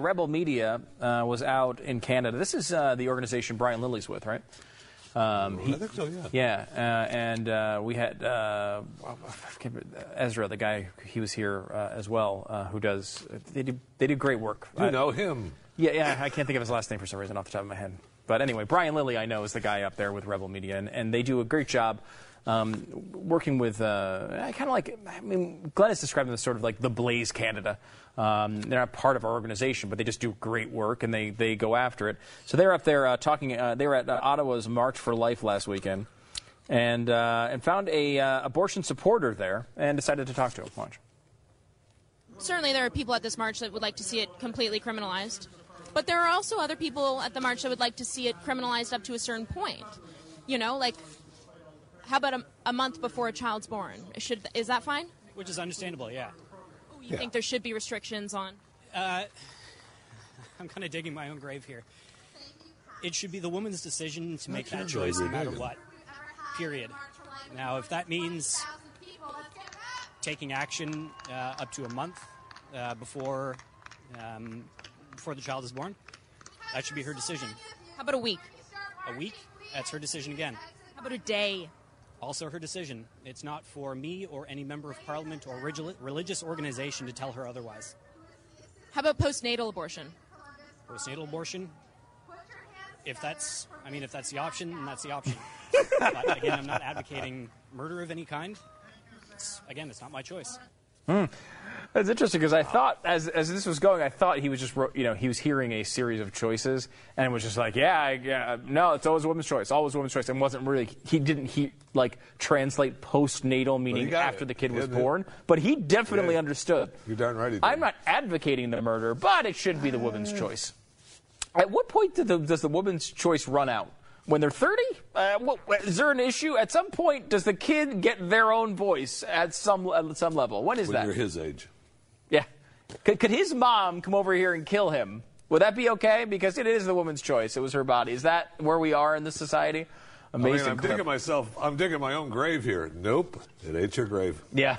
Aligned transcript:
Rebel 0.00 0.26
Media 0.26 0.80
uh, 1.00 1.22
was 1.26 1.42
out 1.42 1.78
in 1.80 2.00
Canada. 2.00 2.36
This 2.38 2.54
is 2.54 2.72
uh, 2.72 2.94
the 2.96 3.08
organization 3.08 3.56
Brian 3.56 3.80
Lilley's 3.80 4.08
with, 4.08 4.26
right? 4.26 4.42
Um, 5.14 5.58
I 5.66 5.72
think 5.72 5.92
so, 5.92 6.04
yeah. 6.04 6.26
Yeah, 6.30 6.64
uh, 6.76 7.12
and 7.12 7.48
uh, 7.48 7.80
we 7.82 7.94
had 7.96 8.22
uh, 8.22 8.82
Ezra, 10.14 10.48
the 10.48 10.56
guy, 10.56 10.88
he 11.04 11.20
was 11.20 11.32
here 11.32 11.64
uh, 11.72 11.90
as 11.96 12.08
well, 12.08 12.46
uh, 12.48 12.64
who 12.66 12.78
does, 12.80 13.26
they 13.52 13.62
do, 13.62 13.78
they 13.98 14.06
do 14.06 14.14
great 14.14 14.38
work. 14.40 14.68
You 14.78 14.84
I- 14.86 14.90
know 14.90 15.10
him. 15.10 15.52
yeah, 15.76 15.92
yeah, 15.92 16.18
I 16.20 16.28
can't 16.30 16.46
think 16.46 16.56
of 16.56 16.60
his 16.60 16.70
last 16.70 16.90
name 16.90 17.00
for 17.00 17.06
some 17.06 17.18
reason 17.18 17.36
off 17.36 17.44
the 17.46 17.50
top 17.50 17.62
of 17.62 17.66
my 17.66 17.74
head. 17.74 17.92
But 18.30 18.42
anyway, 18.42 18.62
Brian 18.62 18.94
Lilley, 18.94 19.18
I 19.18 19.26
know, 19.26 19.42
is 19.42 19.54
the 19.54 19.60
guy 19.60 19.82
up 19.82 19.96
there 19.96 20.12
with 20.12 20.24
Rebel 20.24 20.46
Media, 20.46 20.78
and, 20.78 20.88
and 20.88 21.12
they 21.12 21.24
do 21.24 21.40
a 21.40 21.44
great 21.44 21.66
job 21.66 22.00
um, 22.46 22.86
working 23.12 23.58
with, 23.58 23.80
uh, 23.80 24.28
I 24.30 24.52
kind 24.52 24.70
of 24.70 24.72
like, 24.72 24.96
I 25.04 25.18
mean, 25.18 25.72
Glenn 25.74 25.90
has 25.90 26.00
described 26.00 26.28
them 26.28 26.34
as 26.34 26.40
sort 26.40 26.56
of 26.56 26.62
like 26.62 26.78
the 26.78 26.88
Blaze 26.88 27.32
Canada. 27.32 27.76
Um, 28.16 28.62
they're 28.62 28.78
not 28.78 28.92
part 28.92 29.16
of 29.16 29.24
our 29.24 29.32
organization, 29.32 29.88
but 29.88 29.98
they 29.98 30.04
just 30.04 30.20
do 30.20 30.36
great 30.38 30.70
work, 30.70 31.02
and 31.02 31.12
they, 31.12 31.30
they 31.30 31.56
go 31.56 31.74
after 31.74 32.08
it. 32.08 32.18
So 32.46 32.56
they're 32.56 32.72
up 32.72 32.84
there 32.84 33.04
uh, 33.04 33.16
talking, 33.16 33.58
uh, 33.58 33.74
they 33.74 33.88
were 33.88 33.96
at 33.96 34.08
uh, 34.08 34.20
Ottawa's 34.22 34.68
March 34.68 34.96
for 34.96 35.12
Life 35.12 35.42
last 35.42 35.66
weekend, 35.66 36.06
and, 36.68 37.10
uh, 37.10 37.48
and 37.50 37.60
found 37.64 37.88
a 37.88 38.20
uh, 38.20 38.42
abortion 38.44 38.84
supporter 38.84 39.34
there, 39.34 39.66
and 39.76 39.98
decided 39.98 40.28
to 40.28 40.34
talk 40.34 40.52
to 40.52 40.62
him. 40.62 40.70
Watch. 40.76 41.00
Certainly, 42.38 42.74
there 42.74 42.86
are 42.86 42.90
people 42.90 43.12
at 43.12 43.24
this 43.24 43.36
march 43.36 43.58
that 43.58 43.72
would 43.72 43.82
like 43.82 43.96
to 43.96 44.04
see 44.04 44.20
it 44.20 44.38
completely 44.38 44.78
criminalized. 44.78 45.48
But 45.92 46.06
there 46.06 46.20
are 46.20 46.28
also 46.28 46.58
other 46.58 46.76
people 46.76 47.20
at 47.20 47.34
the 47.34 47.40
march 47.40 47.62
that 47.62 47.68
would 47.68 47.80
like 47.80 47.96
to 47.96 48.04
see 48.04 48.28
it 48.28 48.36
criminalized 48.44 48.92
up 48.92 49.04
to 49.04 49.14
a 49.14 49.18
certain 49.18 49.46
point. 49.46 49.84
You 50.46 50.58
know, 50.58 50.78
like, 50.78 50.94
how 52.06 52.16
about 52.16 52.34
a, 52.34 52.44
a 52.66 52.72
month 52.72 53.00
before 53.00 53.28
a 53.28 53.32
child's 53.32 53.66
born? 53.66 54.04
Should 54.18 54.48
is 54.54 54.66
that 54.68 54.82
fine? 54.82 55.06
Which 55.34 55.48
is 55.48 55.58
understandable, 55.58 56.10
yeah. 56.10 56.30
You 57.02 57.16
think 57.16 57.32
there 57.32 57.42
should 57.42 57.62
be 57.62 57.72
restrictions 57.72 58.34
on? 58.34 58.54
I'm 60.60 60.68
kind 60.68 60.84
of 60.84 60.90
digging 60.90 61.14
my 61.14 61.30
own 61.30 61.38
grave 61.38 61.64
here. 61.64 61.82
It 63.02 63.14
should 63.14 63.32
be 63.32 63.38
the 63.38 63.48
woman's 63.48 63.82
decision 63.82 64.36
to 64.38 64.50
make 64.50 64.68
that 64.70 64.88
choice 64.88 65.18
no 65.18 65.28
matter 65.28 65.50
what. 65.50 65.76
Period. 66.56 66.90
Now, 67.56 67.78
if 67.78 67.88
that 67.88 68.08
means 68.08 68.62
taking 70.20 70.52
action 70.52 71.10
uh, 71.30 71.54
up 71.58 71.72
to 71.72 71.84
a 71.84 71.88
month 71.94 72.20
uh, 72.74 72.94
before 72.94 73.56
um, 74.18 74.64
before 75.20 75.34
the 75.34 75.42
child 75.42 75.64
is 75.64 75.70
born, 75.70 75.94
that 76.72 76.82
should 76.82 76.94
be 76.94 77.02
her 77.02 77.12
decision. 77.12 77.48
How 77.94 78.04
about 78.04 78.14
a 78.14 78.18
week? 78.18 78.38
A 79.06 79.18
week, 79.18 79.34
that's 79.74 79.90
her 79.90 79.98
decision 79.98 80.32
again. 80.32 80.54
How 80.94 81.00
about 81.00 81.12
a 81.12 81.18
day? 81.18 81.68
Also 82.22 82.48
her 82.48 82.58
decision. 82.58 83.04
It's 83.26 83.44
not 83.44 83.66
for 83.66 83.94
me 83.94 84.24
or 84.24 84.46
any 84.48 84.64
member 84.64 84.90
of 84.90 84.96
parliament 85.04 85.46
or 85.46 85.60
religious 86.00 86.42
organization 86.42 87.06
to 87.06 87.12
tell 87.12 87.32
her 87.32 87.46
otherwise. 87.46 87.96
How 88.92 89.00
about 89.00 89.18
postnatal 89.18 89.68
abortion? 89.68 90.10
postnatal 90.88 91.24
abortion. 91.24 91.68
If 93.04 93.20
that's, 93.20 93.68
I 93.84 93.90
mean, 93.90 94.02
if 94.02 94.10
that's 94.10 94.30
the 94.30 94.38
option, 94.38 94.70
then 94.70 94.86
that's 94.86 95.02
the 95.02 95.12
option. 95.12 95.34
but 95.98 96.38
again, 96.38 96.58
I'm 96.58 96.66
not 96.66 96.80
advocating 96.80 97.50
murder 97.74 98.00
of 98.00 98.10
any 98.10 98.24
kind. 98.24 98.58
It's, 99.34 99.60
again, 99.68 99.90
it's 99.90 100.00
not 100.00 100.10
my 100.10 100.22
choice. 100.22 100.58
Hmm. 101.10 101.24
That's 101.92 102.08
interesting 102.08 102.40
because 102.40 102.52
I 102.52 102.62
thought, 102.62 103.00
as, 103.04 103.26
as 103.26 103.52
this 103.52 103.66
was 103.66 103.80
going, 103.80 104.00
I 104.00 104.10
thought 104.10 104.38
he 104.38 104.48
was 104.48 104.60
just, 104.60 104.76
you 104.94 105.02
know, 105.02 105.14
he 105.14 105.26
was 105.26 105.38
hearing 105.38 105.72
a 105.72 105.82
series 105.82 106.20
of 106.20 106.32
choices 106.32 106.88
and 107.16 107.32
was 107.32 107.42
just 107.42 107.56
like, 107.56 107.74
yeah, 107.74 108.00
I, 108.00 108.12
yeah, 108.12 108.58
no, 108.64 108.92
it's 108.92 109.06
always 109.06 109.24
a 109.24 109.28
woman's 109.28 109.48
choice, 109.48 109.72
always 109.72 109.96
a 109.96 109.98
woman's 109.98 110.12
choice, 110.12 110.28
and 110.28 110.40
wasn't 110.40 110.68
really, 110.68 110.88
he 111.04 111.18
didn't, 111.18 111.46
he, 111.46 111.72
like, 111.92 112.18
translate 112.38 113.00
postnatal, 113.00 113.82
meaning 113.82 114.14
after 114.14 114.44
it. 114.44 114.46
the 114.46 114.54
kid 114.54 114.70
was 114.70 114.86
Yeah, 114.86 114.98
born, 114.98 115.24
but 115.48 115.58
he 115.58 115.74
definitely 115.74 116.36
understood. 116.36 116.92
You're 117.08 117.16
darn 117.16 117.36
right. 117.36 117.58
I'm 117.60 117.80
not 117.80 117.96
advocating 118.06 118.70
the 118.70 118.80
murder, 118.80 119.16
but 119.16 119.44
it 119.44 119.56
should 119.56 119.82
be 119.82 119.90
the 119.90 119.98
woman's 119.98 120.32
choice. 120.32 120.72
At 121.56 121.72
what 121.72 121.88
point 121.88 122.14
did 122.14 122.28
the, 122.28 122.38
does 122.38 122.60
the 122.60 122.68
woman's 122.68 123.10
choice 123.10 123.48
run 123.48 123.68
out? 123.68 123.92
When 124.30 124.40
they're 124.40 124.50
30? 124.52 124.80
Uh, 125.12 125.38
what, 125.40 125.82
is 125.84 125.96
there 125.96 126.12
an 126.12 126.20
issue? 126.20 126.56
At 126.56 126.70
some 126.70 126.92
point, 126.92 127.28
does 127.28 127.42
the 127.42 127.52
kid 127.52 128.00
get 128.00 128.30
their 128.30 128.52
own 128.52 128.76
voice 128.76 129.24
at 129.28 129.54
some 129.54 129.88
at 129.88 130.16
some 130.16 130.34
level? 130.34 130.62
When 130.62 130.78
is 130.78 130.86
when 130.86 130.94
that? 130.94 131.06
you're 131.06 131.14
his 131.14 131.36
age. 131.36 131.68
Yeah. 132.28 132.44
Could, 133.02 133.18
could 133.18 133.32
his 133.32 133.52
mom 133.52 134.00
come 134.00 134.14
over 134.14 134.32
here 134.32 134.54
and 134.54 134.64
kill 134.64 134.90
him? 134.90 135.24
Would 135.48 135.62
that 135.62 135.74
be 135.74 135.90
okay? 135.90 136.26
Because 136.26 136.58
it 136.58 136.68
is 136.68 136.86
the 136.86 136.94
woman's 136.94 137.20
choice. 137.20 137.56
It 137.56 137.60
was 137.60 137.72
her 137.72 137.82
body. 137.82 138.12
Is 138.12 138.22
that 138.22 138.52
where 138.58 138.78
we 138.78 138.92
are 138.92 139.16
in 139.16 139.24
this 139.24 139.34
society? 139.34 139.86
I 140.32 140.36
mean, 140.36 140.46
Amazing. 140.46 140.68
I'm 140.68 140.76
clip. 140.76 140.92
digging 140.92 141.06
myself. 141.06 141.52
I'm 141.60 141.76
digging 141.76 141.98
my 141.98 142.14
own 142.14 142.28
grave 142.28 142.62
here. 142.62 142.88
Nope, 142.94 143.42
it 143.68 143.74
ain't 143.74 143.96
your 143.96 144.06
grave. 144.06 144.40
Yeah. 144.52 144.76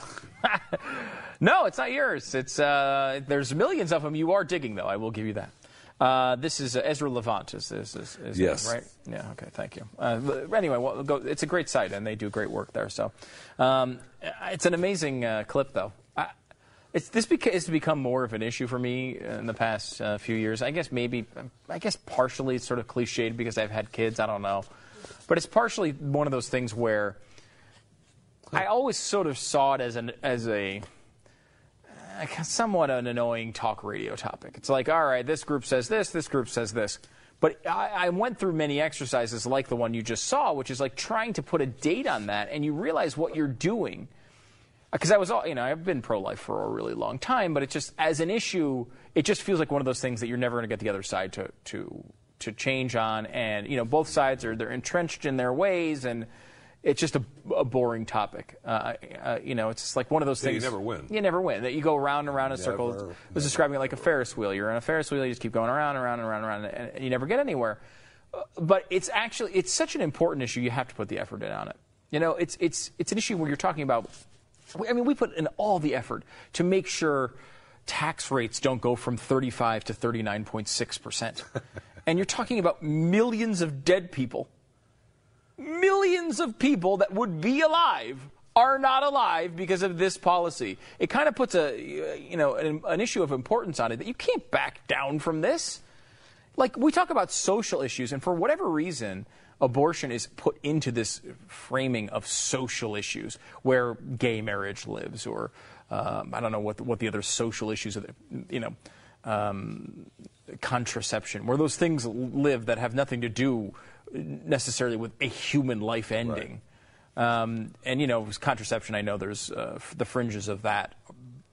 no, 1.42 1.66
it's 1.66 1.78
not 1.78 1.92
yours. 1.92 2.34
It's 2.36 2.58
uh, 2.58 3.20
there's 3.28 3.54
millions 3.54 3.92
of 3.92 4.02
them. 4.02 4.16
You 4.16 4.32
are 4.32 4.46
digging, 4.46 4.76
though. 4.76 4.88
I 4.88 4.96
will 4.96 5.12
give 5.12 5.26
you 5.26 5.34
that. 5.34 5.52
Uh, 6.02 6.36
this 6.36 6.60
is 6.60 6.76
uh, 6.76 6.82
Ezra 6.84 7.12
Levant. 7.12 7.54
Is 7.54 7.72
is, 7.72 7.96
is, 7.96 8.18
is 8.26 8.40
Yes. 8.40 8.68
right? 8.68 8.84
Yeah. 9.08 9.24
Okay. 9.34 9.46
Thank 9.52 9.76
you. 9.76 9.88
Uh, 10.00 10.20
anyway, 10.56 10.78
well, 10.78 11.04
go, 11.04 11.18
it's 11.18 11.44
a 11.44 11.46
great 11.46 11.70
site, 11.70 11.92
and 11.92 12.08
they 12.08 12.16
do 12.16 12.28
great 12.32 12.50
work 12.50 12.74
there. 12.74 12.90
So, 12.90 13.12
um, 13.60 14.00
it's 14.46 14.66
an 14.66 14.74
amazing 14.74 15.24
uh, 15.24 15.44
clip, 15.48 15.74
though. 15.74 15.92
I, 16.18 16.30
it's 16.92 17.10
this 17.10 17.28
beca- 17.28 17.54
has 17.54 17.68
become 17.70 18.00
more 18.00 18.24
of 18.24 18.34
an 18.34 18.42
issue 18.42 18.66
for 18.66 18.80
me 18.80 19.20
in 19.20 19.46
the 19.46 19.54
past 19.54 20.02
uh, 20.02 20.18
few 20.18 20.36
years. 20.36 20.64
I 20.64 20.72
guess 20.72 20.92
maybe, 20.92 21.28
I 21.70 21.78
guess 21.78 21.98
partially 21.98 22.56
it's 22.56 22.66
sort 22.66 22.80
of 22.80 22.88
cliched 22.88 23.38
because 23.38 23.60
I've 23.60 23.70
had 23.70 23.92
kids. 23.92 24.20
I 24.20 24.26
don't 24.26 24.42
know, 24.42 24.64
but 25.28 25.38
it's 25.38 25.46
partially 25.46 25.92
one 25.92 26.26
of 26.26 26.32
those 26.32 26.50
things 26.50 26.74
where 26.74 27.16
I 28.52 28.66
always 28.66 28.98
sort 28.98 29.28
of 29.28 29.38
saw 29.38 29.76
it 29.76 29.82
as 29.82 29.98
an 29.98 30.14
as 30.24 30.48
a 30.48 30.82
somewhat 32.44 32.90
an 32.90 33.08
annoying 33.08 33.54
talk 33.54 33.84
radio 33.84 34.16
topic. 34.16 34.54
It's 34.56 34.70
like, 34.70 34.90
all 34.90 35.06
right, 35.06 35.26
this 35.26 35.44
group 35.44 35.66
says 35.66 35.88
this, 35.88 36.10
this 36.10 36.28
group 36.28 36.50
says 36.50 36.74
this. 36.74 37.00
But 37.40 37.66
I, 37.66 37.90
I 37.96 38.10
went 38.10 38.38
through 38.38 38.54
many 38.54 38.80
exercises 38.80 39.46
like 39.46 39.68
the 39.68 39.76
one 39.76 39.94
you 39.94 40.04
just 40.04 40.26
saw, 40.26 40.54
which 40.54 40.70
is 40.70 40.80
like 40.80 40.96
trying 40.96 41.34
to 41.34 41.44
put 41.44 41.62
a 41.62 41.66
date 41.66 42.08
on 42.08 42.28
that, 42.28 42.50
and 42.52 42.64
you 42.64 42.74
realize 42.74 43.18
what 43.18 43.36
you're 43.36 43.48
doing. 43.48 44.08
Because 44.92 45.12
I 45.12 45.18
was, 45.18 45.32
all, 45.32 45.48
you 45.48 45.56
know, 45.56 45.64
I've 45.64 45.84
been 45.84 46.02
pro-life 46.02 46.40
for 46.40 46.66
a 46.66 46.70
really 46.70 46.94
long 46.94 47.18
time, 47.18 47.54
but 47.54 47.64
it 47.64 47.70
just, 47.70 47.94
as 47.98 48.20
an 48.20 48.30
issue, 48.30 48.86
it 49.16 49.24
just 49.24 49.42
feels 49.42 49.58
like 49.58 49.72
one 49.72 49.82
of 49.82 49.86
those 49.86 50.02
things 50.02 50.20
that 50.20 50.28
you're 50.28 50.38
never 50.38 50.58
going 50.58 50.64
to 50.64 50.68
get 50.68 50.80
the 50.80 50.90
other 50.90 51.04
side 51.04 51.34
to 51.34 51.50
to 51.66 52.04
to 52.40 52.52
change 52.52 52.96
on, 52.96 53.28
and 53.28 53.68
you 53.68 53.78
know, 53.78 53.86
both 53.86 54.08
sides 54.08 54.44
are 54.46 54.56
they're 54.56 54.72
entrenched 54.72 55.26
in 55.26 55.38
their 55.38 55.54
ways, 55.54 56.06
and 56.06 56.26
it's 56.84 57.00
just 57.00 57.16
a, 57.16 57.24
a 57.56 57.64
boring 57.64 58.06
topic. 58.06 58.58
Uh, 58.66 58.94
uh, 59.24 59.40
you 59.44 59.54
know, 59.56 59.70
it's 59.70 59.84
just 59.84 59.96
like 59.96 60.10
one 60.10 60.22
of 60.22 60.26
those 60.26 60.44
Yeah, 60.44 60.50
you 60.52 60.56
things. 60.60 60.64
never 60.64 60.80
win. 60.82 61.06
You 61.10 61.22
never 61.22 61.40
win. 61.40 61.64
That 61.64 61.74
you 61.74 61.82
go 61.82 61.96
round 61.96 62.28
and 62.28 62.36
round 62.36 62.54
in 62.54 62.58
circles. 62.60 62.96
Never, 62.96 63.12
I 63.12 63.16
was 63.34 63.44
describing 63.44 63.76
it 63.76 63.80
like 63.80 63.94
a 63.94 63.98
Ferris 63.98 64.36
wheel. 64.36 64.54
You're 64.54 64.72
on 64.72 64.78
a 64.78 64.82
Ferris 64.82 65.12
wheel. 65.12 65.24
You 65.26 65.32
just 65.32 65.42
keep 65.42 65.52
going 65.52 65.70
around 65.70 65.96
and 65.96 66.04
around 66.04 66.20
and 66.20 66.28
around 66.28 66.44
and 66.44 66.66
around, 66.66 66.90
and 66.96 67.04
you 67.04 67.10
never 67.10 67.26
get 67.28 67.40
anywhere. 67.40 67.80
Uh, 68.34 68.42
But 68.60 68.86
it's 68.90 69.10
actually 69.14 69.52
it's 69.54 69.72
such 69.74 69.96
an 69.96 70.02
important 70.02 70.44
issue. 70.44 70.62
You 70.62 70.72
have 70.72 70.88
to 70.88 70.96
put 70.96 71.08
the 71.08 71.20
effort 71.20 71.44
in 71.44 71.52
on 71.52 71.68
it. 71.68 71.76
You 72.10 72.20
know, 72.20 72.32
it's 72.32 72.58
it's 72.60 72.92
it's 72.98 73.12
an 73.12 73.18
issue 73.18 73.38
where 73.38 73.48
you're 73.48 73.58
talking 73.58 73.84
about. 73.84 74.10
I 74.88 74.94
mean, 74.94 75.06
we 75.06 75.14
put 75.16 75.36
in 75.36 75.48
all 75.58 75.80
the 75.80 75.94
effort 75.96 76.24
to 76.54 76.64
make 76.64 76.88
sure 76.88 77.34
tax 77.86 78.32
rates 78.32 78.60
don't 78.60 78.82
go 78.82 78.96
from 78.96 79.18
35 79.18 79.84
to 79.86 79.94
39.6 79.94 81.02
percent, 81.02 81.44
and 82.08 82.18
you're 82.18 82.26
talking 82.26 82.58
about 82.58 82.82
millions 82.82 83.62
of 83.62 83.84
dead 83.84 84.12
people 84.12 84.48
millions 85.62 86.40
of 86.40 86.60
people 86.60 86.98
that 86.98 87.14
would 87.14 87.42
be 87.42 87.62
alive 87.62 88.20
are 88.56 88.78
not 88.78 89.04
alive 89.04 89.56
because 89.56 89.82
of 89.82 89.98
this 89.98 90.18
policy. 90.18 90.78
It 91.00 91.10
kind 91.10 91.28
of 91.28 91.36
puts 91.36 91.56
a 91.56 91.80
you 91.80 92.38
know 92.38 92.56
an, 92.56 92.82
an 92.88 93.02
issue 93.02 93.24
of 93.24 93.32
importance 93.32 93.80
on 93.80 93.92
it 93.92 93.98
that 93.98 94.08
you 94.08 94.14
can't 94.14 94.50
back 94.52 94.86
down 94.88 95.20
from 95.20 95.42
this. 95.42 95.82
Like 96.58 96.76
we 96.78 96.92
talk 96.92 97.10
about 97.10 97.32
social 97.32 97.82
issues, 97.82 98.12
and 98.12 98.22
for 98.22 98.34
whatever 98.34 98.70
reason, 98.70 99.26
abortion 99.62 100.12
is 100.12 100.28
put 100.28 100.58
into 100.64 100.92
this 100.92 101.22
framing 101.48 102.10
of 102.10 102.28
social 102.28 102.96
issues 102.96 103.38
where 103.64 103.96
gay 103.96 104.42
marriage 104.42 104.86
lives, 104.86 105.26
or 105.26 105.52
um, 105.90 106.34
I 106.34 106.42
don't 106.42 106.52
know 106.52 106.60
what 106.60 106.82
what 106.82 107.00
the 107.00 107.08
other 107.08 107.22
social 107.22 107.72
issues 107.72 107.98
are. 107.98 108.06
You 108.50 108.60
know. 108.60 108.76
Um, 109.24 110.08
contraception, 110.62 111.46
where 111.46 111.56
those 111.56 111.78
things 111.78 112.06
live 112.06 112.66
that 112.66 112.80
have 112.80 112.96
nothing 112.96 113.22
to 113.22 113.30
do 113.30 113.74
necessarily 114.14 114.98
with 114.98 115.12
a 115.22 115.28
human 115.28 115.80
life 115.82 116.12
ending. 116.12 116.62
Um, 117.18 117.74
and 117.84 118.00
you 118.00 118.08
know, 118.08 118.28
contraception. 118.40 118.96
I 118.96 119.02
know 119.02 119.18
there's 119.18 119.52
uh, 119.52 119.80
the 119.96 120.06
fringes 120.06 120.48
of 120.48 120.62
that. 120.64 120.96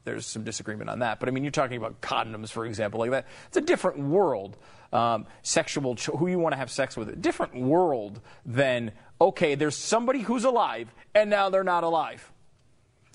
There's 0.04 0.26
some 0.26 0.44
disagreement 0.44 0.88
on 0.88 1.00
that, 1.00 1.20
but 1.20 1.28
I 1.28 1.32
mean, 1.32 1.44
you're 1.44 1.50
talking 1.50 1.76
about 1.76 2.00
condoms, 2.00 2.48
for 2.50 2.64
example, 2.64 3.00
like 3.00 3.10
that. 3.10 3.26
It's 3.48 3.58
a 3.58 3.62
different 3.62 3.98
world. 3.98 4.56
Um, 4.90 5.26
sexual, 5.42 5.96
cho- 5.96 6.16
who 6.16 6.28
you 6.28 6.38
want 6.38 6.54
to 6.54 6.56
have 6.56 6.70
sex 6.70 6.96
with, 6.96 7.10
a 7.10 7.16
different 7.16 7.54
world 7.54 8.22
than 8.46 8.92
okay. 9.20 9.54
There's 9.54 9.76
somebody 9.76 10.20
who's 10.20 10.44
alive, 10.44 10.94
and 11.14 11.28
now 11.28 11.50
they're 11.50 11.62
not 11.62 11.84
alive. 11.84 12.32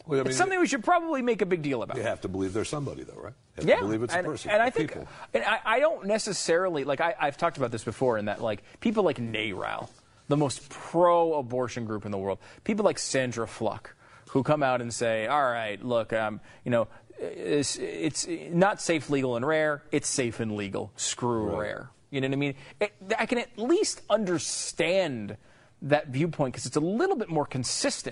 Well, 0.06 0.20
I 0.20 0.24
mean, 0.24 0.30
it's 0.30 0.38
something 0.38 0.60
we 0.60 0.68
should 0.68 0.84
probably 0.84 1.22
make 1.22 1.42
a 1.42 1.46
big 1.46 1.62
deal 1.62 1.82
about. 1.82 1.96
you 1.98 2.04
have 2.04 2.20
to 2.22 2.28
believe 2.28 2.52
there's 2.54 2.68
somebody, 2.70 3.04
though, 3.04 3.14
right? 3.22 3.34
You 3.58 3.62
have 3.62 3.66
Yeah, 3.70 3.76
to 3.78 3.82
believe 3.84 4.04
it's 4.04 4.14
and, 4.14 4.26
a 4.26 4.30
person. 4.30 4.52
and 4.52 4.62
I 4.62 4.70
think, 4.70 4.90
people. 4.90 5.08
and 5.34 5.44
I, 5.46 5.60
I 5.66 5.80
don't 5.80 6.06
necessarily 6.08 6.84
like. 6.84 7.00
I, 7.02 7.16
I've 7.20 7.38
talked 7.38 7.58
about 7.58 7.72
this 7.72 7.84
before, 7.84 8.18
in 8.18 8.26
that 8.26 8.42
like 8.42 8.64
people 8.82 9.04
like 9.04 9.18
NARAL, 9.18 9.90
the 10.28 10.38
most 10.38 10.70
pro-abortion 10.70 11.86
group 11.86 12.06
in 12.06 12.12
the 12.12 12.18
world, 12.18 12.40
people 12.64 12.84
like 12.84 13.00
Sandra 13.00 13.48
Fluke, 13.48 13.96
who 14.30 14.44
come 14.44 14.62
out 14.64 14.82
and 14.82 14.94
say, 14.94 15.28
"All 15.28 15.42
right, 15.44 15.82
look, 15.84 16.12
um, 16.14 16.40
you 16.66 16.72
know." 16.72 16.88
it's, 17.20 17.78
it's 17.78 18.28
not 18.28 18.82
safe, 18.82 19.10
legal, 19.10 19.38
and 19.38 19.46
rare. 19.48 19.84
It's 19.92 20.10
safe 20.10 20.40
and 20.42 20.58
legal. 20.58 20.92
Screw 20.98 21.46
Right. 21.52 21.60
rare. 21.60 21.90
You 22.10 22.20
know 22.20 22.28
what 22.28 22.34
I 22.34 22.38
mean? 22.38 22.56
It, 22.82 22.92
I 23.18 23.28
can 23.28 23.38
at 23.38 23.58
least 23.58 24.02
understand 24.10 25.38
that 25.84 26.08
viewpoint 26.08 26.54
because 26.54 26.66
it's 26.66 26.76
a 26.76 26.82
little 26.82 27.16
bit 27.16 27.30
more 27.30 27.46
consistent 27.46 28.12